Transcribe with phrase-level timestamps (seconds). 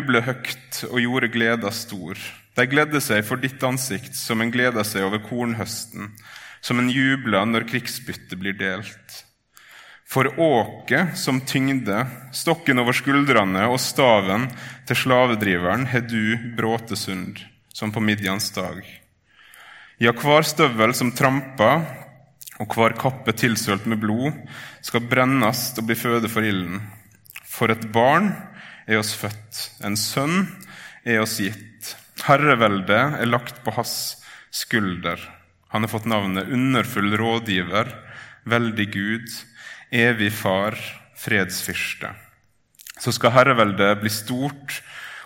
[0.00, 2.18] jublet høyt og gjorde gleda stor.
[2.56, 6.10] De gledde seg for ditt ansikt som en gleder seg over kornhøsten,
[6.60, 9.20] som en jubler når krigsbyttet blir delt.
[10.10, 12.02] For åket som tyngde,
[12.34, 14.48] stokken over skuldrene og staven
[14.88, 17.38] til slavedriveren har du bråte sund,
[17.70, 18.82] som på Midjans dag.
[20.02, 21.84] Ja, hver støvel som trampa,
[22.60, 24.34] og hver kappe tilsølt med blod,
[24.84, 26.82] skal brennes og bli føde for ilden.
[27.46, 28.32] For et barn
[28.90, 30.48] er oss født, en sønn
[31.06, 31.94] er oss gitt.
[32.26, 33.94] Herreveldet er lagt på hans
[34.50, 35.20] skulder.
[35.70, 37.92] Han har fått navnet Underfull rådgiver,
[38.50, 39.28] veldig Gud,
[39.94, 40.76] evig Far,
[41.20, 42.10] fredsfyrste.
[43.00, 44.80] Så skal herreveldet bli stort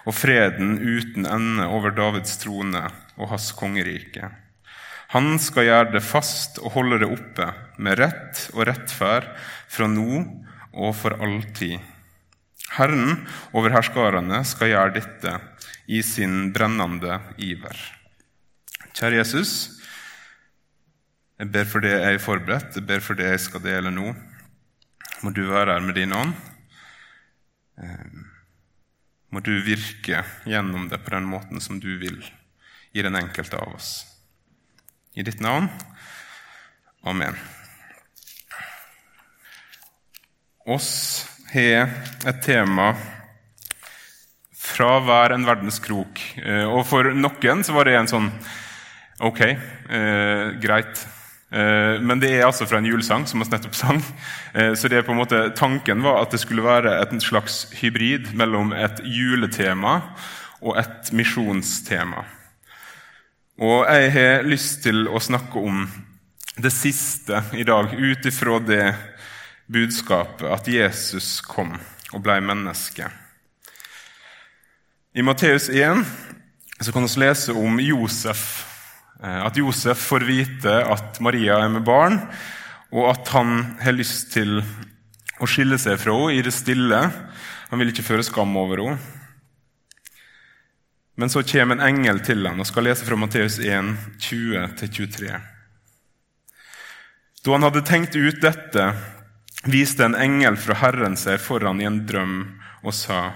[0.04, 2.84] og freden uten ende over Davids trone
[3.16, 4.28] og hans kongerike.
[5.14, 7.48] Han skal gjøre det fast og holde det oppe
[7.82, 9.30] med rett og rettferd
[9.70, 10.22] fra nå
[10.74, 11.78] og for all tid.
[12.74, 15.34] Herren over herskarene skal gjøre dette
[15.86, 17.76] i sin brennende iver.
[18.94, 19.52] Kjære Jesus,
[21.38, 24.12] jeg ber for det jeg er forberedt, jeg ber for det jeg skal dele nå.
[25.22, 26.34] Må du være her med din ånd.
[29.34, 32.20] Må du virke gjennom det på den måten som du vil
[32.94, 34.04] i den enkelte av oss.
[35.14, 35.68] I ditt navn.
[37.06, 37.38] Amen.
[40.66, 40.90] Oss
[41.54, 41.94] har
[42.28, 42.90] et tema
[44.58, 46.20] fra hver en verdenskrok.
[46.68, 48.30] Og for noen så var det en sånn
[49.22, 51.06] Ok, eh, greit.
[51.50, 54.02] Eh, men det er altså fra en julesang som vi nettopp sang.
[54.54, 57.68] Eh, så det er på en måte, tanken var at det skulle være et slags
[57.78, 60.00] hybrid mellom et juletema
[60.60, 62.24] og et misjonstema.
[63.62, 65.86] Og jeg har lyst til å snakke om
[66.58, 68.94] det siste i dag, ut ifra det
[69.70, 71.74] budskapet at Jesus kom
[72.12, 73.08] og ble menneske.
[75.14, 76.02] I Matteus 1
[76.80, 78.64] så kan vi lese om Josef.
[79.20, 82.18] At Josef får vite at Maria er med barn,
[82.92, 84.58] og at han har lyst til
[85.40, 87.00] å skille seg fra henne i det stille.
[87.70, 88.98] Han vil ikke føre skam over henne.
[91.14, 95.30] Men så kommer en engel til ham og skal lese fra Matteus 1, 20-23.
[97.44, 98.88] Da han hadde tenkt ut dette,
[99.64, 102.38] viste en engel fra Herren seg foran i en drøm
[102.82, 103.32] og sa:"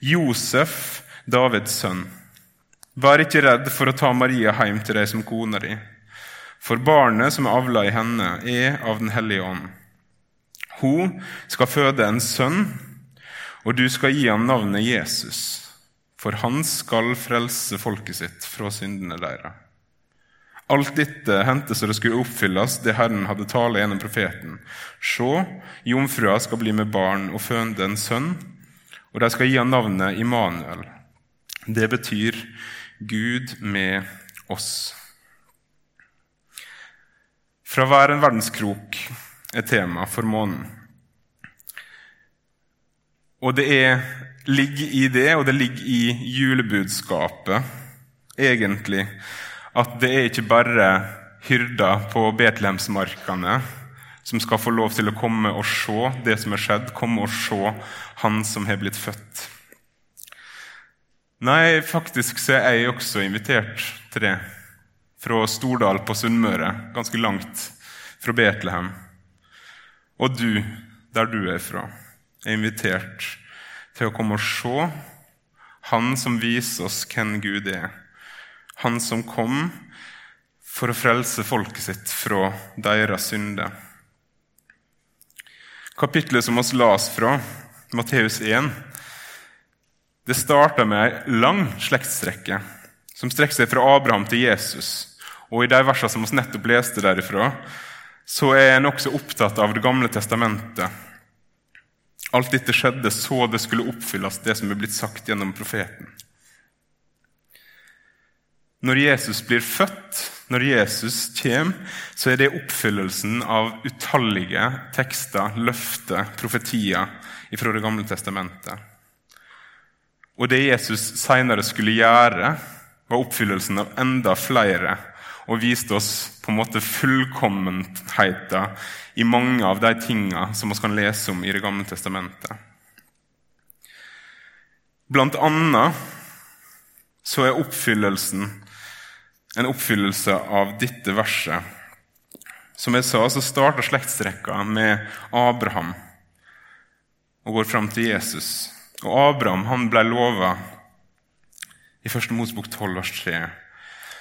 [0.00, 2.04] Josef, Davids sønn,
[2.94, 5.72] vær ikke redd for å ta Maria hjem til deg som kona di,
[6.60, 9.68] for barnet som er avla i henne, er av Den hellige ånd.
[10.80, 12.66] Hun skal føde en sønn,
[13.64, 15.40] og du skal gi ham navnet Jesus,
[16.20, 19.65] for han skal frelse folket sitt fra syndene deres.
[20.66, 24.58] Alt dette hendte så det skulle oppfylles, det Herren hadde talt gjennom profeten.
[24.98, 25.44] Se,
[25.86, 28.32] jomfrua skal bli med barn og føde en sønn,
[29.14, 30.82] og de skal gi ham navnet Immanuel.
[31.66, 32.38] Det betyr
[32.98, 34.10] Gud med
[34.50, 34.94] oss.
[37.66, 38.98] Fra hver en verdenskrok
[39.54, 40.66] er tema for månen.
[43.42, 44.02] Og det er,
[44.48, 46.00] ligger i det, og det ligger i
[46.38, 47.62] julebudskapet,
[48.38, 49.04] egentlig,
[49.76, 50.86] at det er ikke bare
[51.46, 53.58] hyrder på Betlehemsmarkene
[54.26, 57.30] som skal få lov til å komme og se det som er skjedd, komme og
[57.30, 57.74] se
[58.24, 59.42] Han som har blitt født.
[61.46, 64.36] Nei, faktisk så er jeg også invitert til det.
[65.20, 67.66] Fra Stordal på Sunnmøre, ganske langt
[68.24, 68.88] fra Betlehem.
[70.16, 70.62] Og du,
[71.14, 71.84] der du er fra,
[72.46, 73.28] er invitert
[73.96, 74.88] til å komme og se
[75.92, 77.92] Han som viser oss hvem Gud er.
[78.82, 79.70] Han som kom
[80.60, 83.72] for å frelse folket sitt fra deres synder.
[85.96, 87.38] Kapitlet som oss las fra,
[87.96, 88.68] Matteus 1,
[90.26, 92.58] det starter med ei lang slektsrekke
[93.16, 95.16] som strekker seg fra Abraham til Jesus.
[95.48, 97.52] Og I de versene som vi nettopp leste derifra,
[98.26, 100.90] så er en også opptatt av Det gamle testamentet.
[102.34, 106.10] Alt dette skjedde så det skulle oppfylles, det som er blitt sagt gjennom profeten.
[108.84, 110.18] Når Jesus blir født,
[110.52, 111.74] når Jesus kommer,
[112.14, 117.08] så er det oppfyllelsen av utallige tekster, løfter, profetier
[117.56, 118.76] fra Det gamle testamentet.
[120.36, 122.56] Og det Jesus senere skulle gjøre,
[123.08, 124.96] var oppfyllelsen av enda flere
[125.46, 128.76] og viste oss på en måte fullkommenheten
[129.16, 132.52] i mange av de tingene som vi kan lese om i Det gamle testamentet.
[135.06, 135.94] Blant annet
[137.26, 138.65] så er oppfyllelsen
[139.56, 141.64] en oppfyllelse av dette verset.
[142.76, 145.94] Som jeg sa, så starter slektsrekka med Abraham
[147.46, 148.68] og går fram til Jesus.
[149.04, 150.56] Og Abraham han ble lova
[152.04, 152.30] i 1.
[152.36, 153.40] Mosebok 12, vers 3.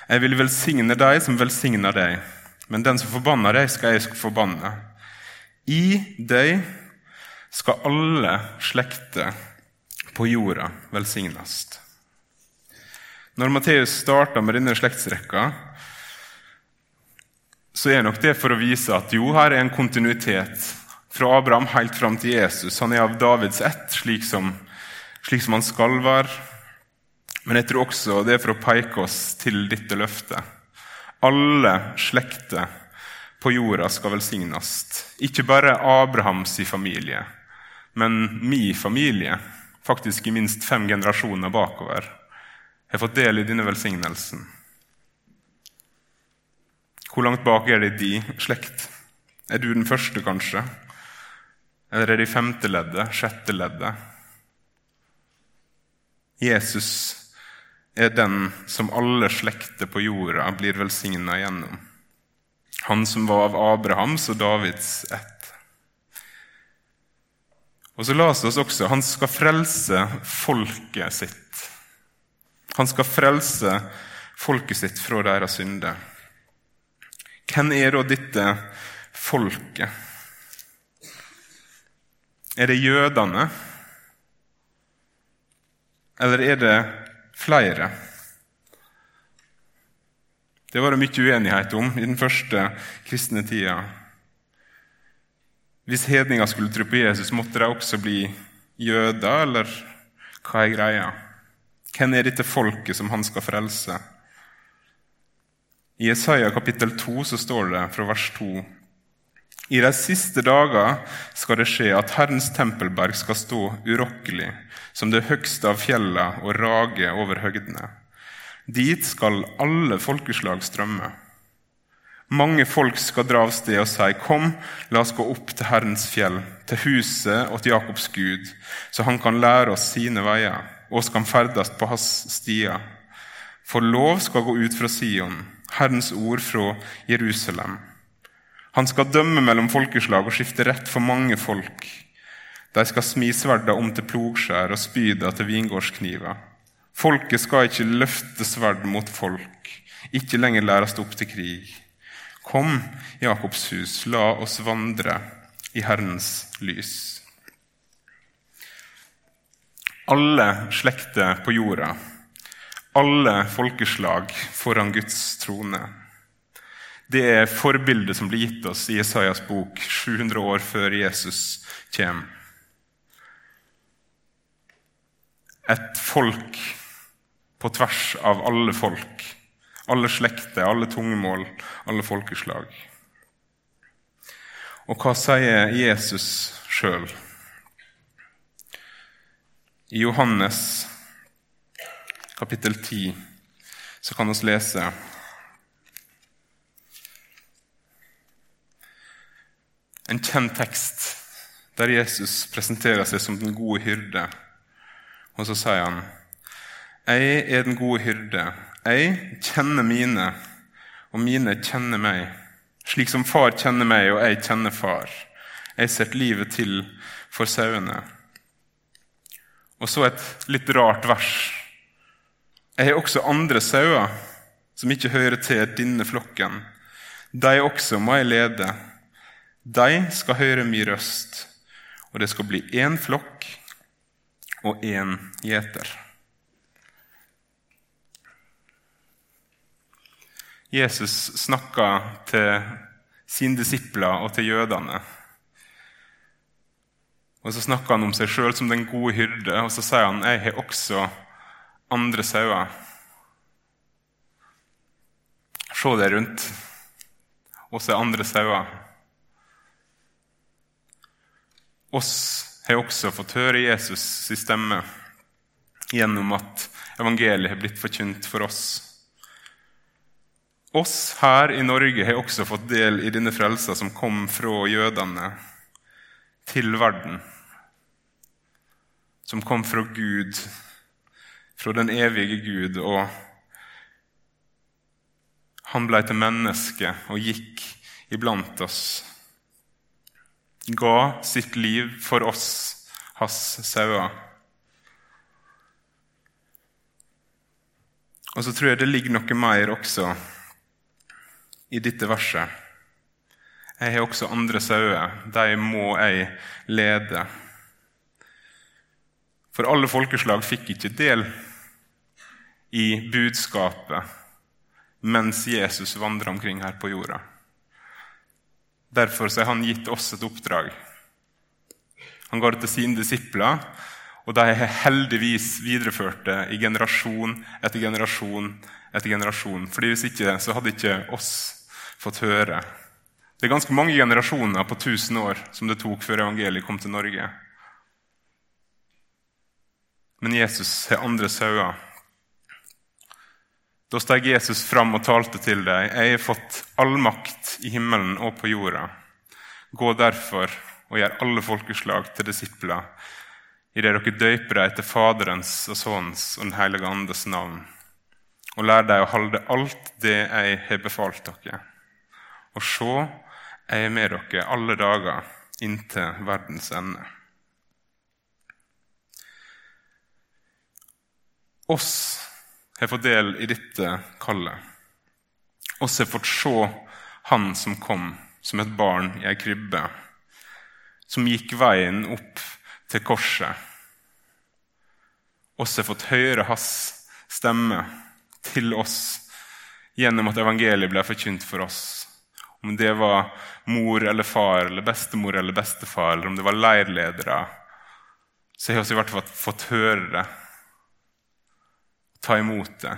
[0.06, 2.20] Jeg vil velsigne deg som velsigner deg,
[2.70, 4.72] men den som forbanner deg, skal jeg forbanne.
[5.66, 6.62] I deg
[7.54, 9.34] skal alle slekter
[10.16, 11.66] på jorda velsignes.
[13.36, 15.50] Når Matteus starter med denne slektsrekka,
[17.76, 20.70] så er nok det for å vise at jo, her er en kontinuitet
[21.12, 22.80] fra Abraham helt fram til Jesus.
[22.80, 24.54] Han er av Davids ett, slik som,
[25.28, 26.32] slik som han skal være.
[27.44, 30.40] Men jeg tror også det er for å peke oss til dette løftet.
[31.20, 32.72] Alle slekter
[33.44, 34.72] på jorda skal velsignes.
[35.20, 37.26] Ikke bare Abrahams familie,
[38.00, 39.38] men min familie,
[39.84, 42.08] faktisk i minst fem generasjoner bakover,
[42.96, 44.44] har fått del i denne velsignelsen.
[47.12, 48.90] Hvor langt bak er det i din slekt?
[49.48, 50.66] Er du den første, kanskje?
[51.94, 53.96] Eller er det i femte leddet, sjette leddet?
[56.44, 56.90] Jesus
[57.96, 61.78] er den som alle slekter på jorda blir velsigna gjennom.
[62.90, 65.32] Han som var av Abrahams og Davids ett.
[67.96, 71.64] Og så las oss også han skal frelse folket sitt.
[72.76, 73.78] Han skal frelse
[74.36, 75.96] folket sitt fra deres synder.
[77.48, 78.48] Hvem er da dette
[79.16, 80.02] folket?
[82.56, 83.48] Er det jødene?
[86.20, 86.76] Eller er det
[87.36, 87.90] flere?
[90.72, 92.70] Det var det mye uenighet om i den første
[93.08, 93.78] kristne tida.
[95.88, 98.26] Hvis hedninger skulle tro på Jesus, måtte de også bli
[98.82, 99.70] jøder, eller
[100.44, 101.06] hva er greia?
[101.96, 103.98] Hvem er dette folket som han skal frelse?
[106.00, 108.50] I Isaiah kapittel 2 så står det fra vers 2
[109.74, 111.00] i de siste dager
[111.34, 114.52] skal det skje at Herrens tempelberg skal stå urokkelig,
[114.94, 117.88] som det høgste av fjellene og rage over høgdene.
[118.70, 121.10] Dit skal alle folkeslag strømme.
[122.30, 124.52] Mange folk skal dra av sted og si, Kom,
[124.94, 126.40] la oss gå opp til Herrens fjell,
[126.70, 128.50] til huset og til Jakobs Gud,
[128.94, 132.06] så han kan lære oss sine veier, og skal ferdes på hans
[132.36, 132.80] stier.
[133.66, 135.42] For lov skal gå ut fra Sion,
[135.78, 136.76] Herrens ord fra
[137.10, 137.80] Jerusalem.
[138.76, 141.88] Han skal dømme mellom folkeslag og skifte rett for mange folk.
[142.76, 146.36] De skal smi sverda om til plogskjær og spyda til vingårdskniver.
[146.96, 149.72] Folket skal ikke løfte sverd mot folk,
[150.12, 151.72] ikke lenger læres opp til krig.
[152.44, 152.78] Kom,
[153.24, 155.18] Jakobs hus, la oss vandre
[155.74, 157.15] i Herrens lys.
[160.06, 161.96] Alle slekter på jorda,
[162.94, 165.80] alle folkeslag foran Guds trone.
[167.10, 171.66] Det er forbildet som blir gitt oss i Isaias bok 700 år før Jesus
[171.98, 172.30] kommer.
[175.74, 176.62] Et folk
[177.58, 179.28] på tvers av alle folk,
[179.90, 181.48] alle slekter, alle tungemål,
[181.90, 182.70] alle folkeslag.
[184.86, 186.28] Og hva sier Jesus
[186.70, 187.10] sjøl?
[189.90, 190.88] I Johannes
[192.38, 193.16] kapittel 10
[194.02, 194.92] så kan vi lese
[200.10, 201.06] en kjent tekst
[201.78, 204.26] der Jesus presenterer seg som den gode hyrde.
[205.38, 206.02] Og så sier han,
[207.06, 208.54] 'Jeg er den gode hyrde.
[208.86, 210.34] Jeg kjenner mine,
[211.12, 212.34] og mine kjenner meg.'
[212.86, 215.28] 'Slik som far kjenner meg, og jeg kjenner far.'
[215.78, 216.86] 'Jeg setter livet til
[217.30, 218.25] for sauene.'
[219.86, 221.32] Og så et litt rart vers.
[222.76, 224.10] 'Jeg har også andre sauer
[224.76, 226.64] som ikke hører til denne flokken.'
[227.32, 228.74] 'De også må jeg lede.'
[229.66, 231.48] De skal høre min røst,
[232.14, 233.46] og det skal bli én flokk
[234.64, 235.90] og én gjeter.
[240.70, 241.90] Jesus snakka
[242.30, 242.62] til
[243.26, 245.02] sine disipler og til jødene.
[247.46, 250.24] Og Så snakker han om seg sjøl som den gode hyrde, og så sier han
[250.26, 251.06] jeg har også
[251.94, 252.72] andre sauer.
[255.76, 256.48] Se deg rundt.
[257.70, 258.66] Også andre sauer.
[261.96, 262.14] oss
[262.68, 264.82] har også fått høre Jesus' sin stemme
[265.94, 266.66] gjennom at
[267.00, 268.62] evangeliet har blitt forkynt for oss.
[270.76, 275.30] Oss her i Norge har også fått del i denne frelsa som kom fra jødene
[276.52, 277.22] til verden
[279.26, 280.38] som kom fra Gud,
[281.58, 282.78] fra den evige Gud.
[282.78, 283.08] og
[285.74, 287.64] Han ble til menneske og gikk
[288.14, 289.04] iblant oss.
[290.66, 292.46] Ga sitt liv for oss,
[293.18, 294.14] hans sauer.
[298.36, 300.10] Og så tror jeg det ligger noe mer også
[301.72, 302.62] i dette verset.
[303.80, 305.18] Jeg har også andre sauer.
[305.34, 306.30] De må jeg
[306.68, 307.26] lede.
[309.56, 311.24] For alle folkeslag fikk ikke del
[312.76, 314.04] i budskapet
[315.06, 317.22] mens Jesus vandra omkring her på jorda.
[318.90, 320.72] Derfor har han gitt oss et oppdrag.
[322.32, 323.62] Han ga det til sine disipler,
[324.26, 328.50] og de har heldigvis videreført det i generasjon etter generasjon
[328.96, 329.68] etter generasjon.
[329.70, 331.30] Fordi Hvis ikke så hadde ikke oss
[332.02, 332.64] fått høre.
[333.36, 336.96] Det er ganske mange generasjoner på 1000 år som det tok før evangeliet kom til
[336.96, 337.30] Norge.
[340.22, 341.76] Men Jesus har andre sauer.
[343.92, 345.90] Da steg Jesus fram og talte til dem.
[345.90, 348.88] Jeg har fått all makt i himmelen og på jorda.
[349.76, 350.52] Gå derfor
[350.90, 352.88] og gjør alle folkeslag til disipler
[353.76, 357.58] idet dere døyper dem etter Faderens og Sønnens og Den hellige andes navn,
[358.56, 361.60] og lær dem å holde alt det jeg har befalt dere.
[362.56, 362.94] Og se,
[363.68, 365.28] jeg er med dere alle dager
[365.66, 367.04] inntil verdens ende.
[371.68, 372.22] Oss
[372.80, 374.58] har fått del i dette kallet.
[375.80, 376.70] Oss har fått se
[377.24, 379.82] Han som kom som et barn i ei krybbe,
[381.08, 382.44] som gikk veien opp
[382.92, 383.50] til korset.
[385.58, 386.68] Oss har fått høre hans
[387.34, 387.82] stemme
[388.46, 389.00] til oss
[389.98, 392.06] gjennom at evangeliet ble forkynt for oss.
[392.62, 393.34] Om det var
[393.66, 397.46] mor eller far eller bestemor eller bestefar, eller om det var leirledere,
[398.58, 400.28] så har vi i hvert fall fått høre det,
[402.26, 402.96] ta imot det.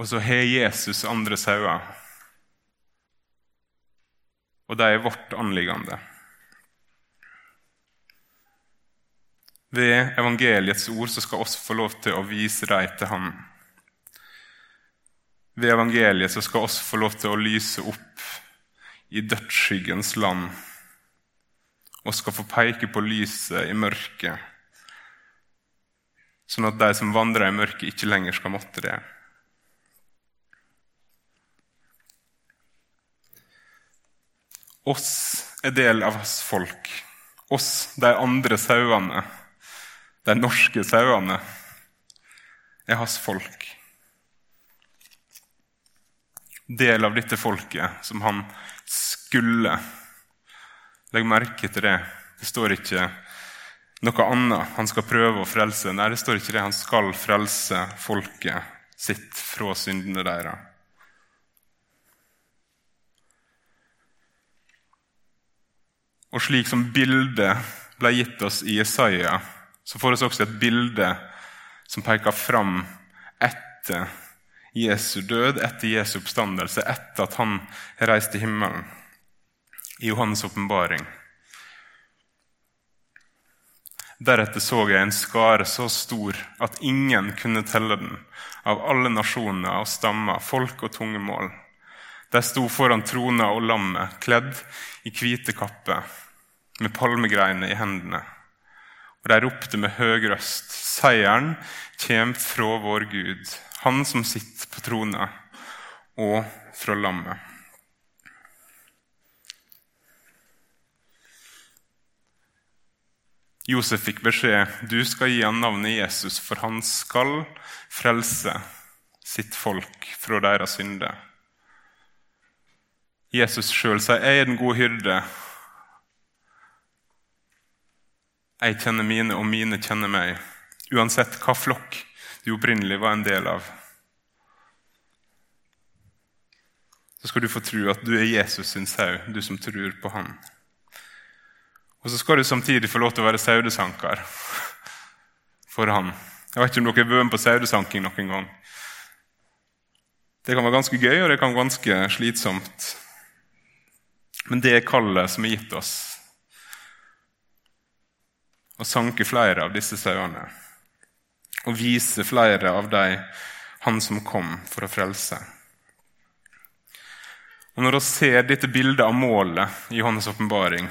[0.00, 1.82] Og så har Jesus andre sauer,
[4.70, 5.98] og de er vårt anliggende.
[9.70, 13.30] Ved evangeliets ord så skal oss få lov til å vise dem til Han.
[15.60, 18.24] Ved evangeliet så skal oss få lov til å lyse opp
[19.10, 20.48] i dødsskyggens land
[22.00, 24.38] og skal få peke på lyset i mørket,
[26.50, 28.96] sånn at de som vandrer i mørket, ikke lenger skal måtte det.
[34.90, 35.10] Oss
[35.62, 36.88] er del av hans folk.
[37.54, 39.22] Oss, de andre sauene
[40.24, 41.38] de norske sauene
[42.86, 43.64] er hans folk.
[46.68, 48.44] Del av dette folket som han
[48.86, 49.78] skulle.
[51.14, 51.96] Legg merke til det.
[52.40, 53.08] Det står ikke
[54.06, 55.92] noe annet han skal prøve å frelse.
[55.92, 56.64] Nei, det står ikke det.
[56.64, 60.66] Han skal frelse folket sitt fra syndene deres.
[66.30, 69.40] Og slik som bildet ble gitt oss i Jesaja
[69.90, 71.08] så får vi også et bilde
[71.90, 72.84] som peker fram
[73.42, 74.06] etter
[74.76, 78.84] Jesu død, etter Jesu oppstandelse, etter at han reiste reist til himmelen,
[79.98, 81.02] i Johannes' åpenbaring.
[84.20, 88.18] Deretter så jeg en skare så stor at ingen kunne telle den,
[88.68, 91.48] av alle nasjoner og stammer, folk og tungemål.
[92.30, 94.52] De sto foran trona og lammet, kledd
[95.08, 96.04] i hvite kapper,
[96.84, 98.20] med palmegreiner i hendene.
[99.24, 101.54] Og de ropte med høy røst.: Seieren
[101.96, 103.44] kjem fra vår Gud,
[103.80, 105.30] Han som sitter på trona,
[106.20, 106.44] og
[106.76, 107.49] fra lammet.
[113.70, 117.44] Josef fikk beskjed du skal gi han navnet Jesus, for han skal
[117.92, 118.56] frelse
[119.22, 121.14] sitt folk fra deres synder.
[123.30, 125.22] Jesus sjøl sier 'Jeg er den gode hyrde',
[128.60, 130.36] Jeg kjenner mine, og mine kjenner meg,
[130.92, 131.96] uansett hva flokk
[132.44, 133.64] du opprinnelig var en del av.
[137.22, 140.12] Så skal du få tro at du er Jesus sin sau, du som tror på
[140.12, 140.34] han.
[142.00, 144.22] Og så skal du samtidig få lov til å være saudesanker
[145.70, 146.12] for han.
[146.54, 148.46] Jeg vet ikke om dere har vært på saudesanking noen gang.
[150.46, 152.86] Det kan være ganske gøy, og det kan være ganske slitsomt.
[154.48, 155.92] Men det er kallet som er gitt oss
[158.80, 160.46] Å sanke flere av disse sauene.
[161.68, 163.18] Og vise flere av dem
[163.84, 165.36] han som kom for å frelse.
[167.76, 170.88] Og Når vi ser dette bildet av målet i Johannes' åpenbaring,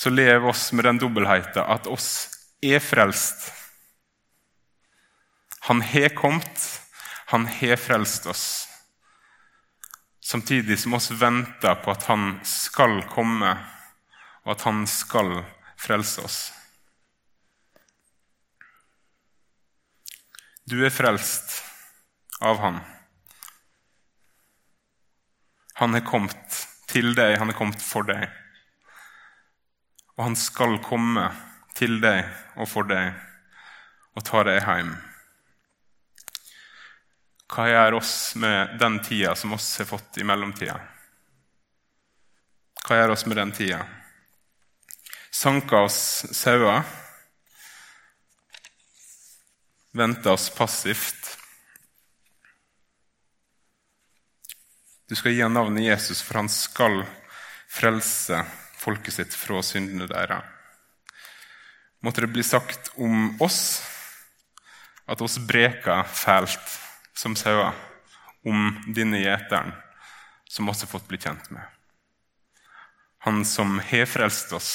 [0.00, 2.06] så lever oss med den dobbeltheten at oss
[2.64, 3.50] er frelst.
[5.68, 6.62] Han har kommet,
[7.28, 8.46] han har frelst oss.
[10.24, 13.52] Samtidig som oss venter på at han skal komme,
[14.46, 15.42] og at han skal
[15.76, 16.40] frelse oss.
[20.64, 21.58] Du er frelst
[22.40, 22.80] av Han.
[25.84, 28.30] Han er kommet til deg, han er kommet for deg.
[30.16, 31.28] Og han skal komme
[31.76, 32.26] til deg
[32.56, 33.14] og for deg
[34.18, 34.92] og ta deg hjem.
[37.50, 40.76] Hva gjør oss med den tida som oss har fått i mellomtida?
[42.84, 43.80] Hva gjør oss med den tida?
[45.34, 46.00] Sanker oss
[46.36, 46.84] sauer?
[49.96, 51.36] Venter oss passivt?
[55.10, 57.00] Du skal gi ham navnet Jesus, for han skal
[57.70, 58.44] frelse
[58.80, 60.44] folket sitt fra syndene deres.
[62.00, 63.82] Måtte det bli sagt om oss
[65.10, 66.78] at oss breker fælt
[67.18, 67.76] som sauer
[68.46, 69.74] om denne gjeteren
[70.48, 71.62] som oss har fått bli kjent med.
[73.26, 74.70] Han som har frelst oss,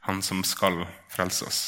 [0.00, 1.60] han som skal frelse oss.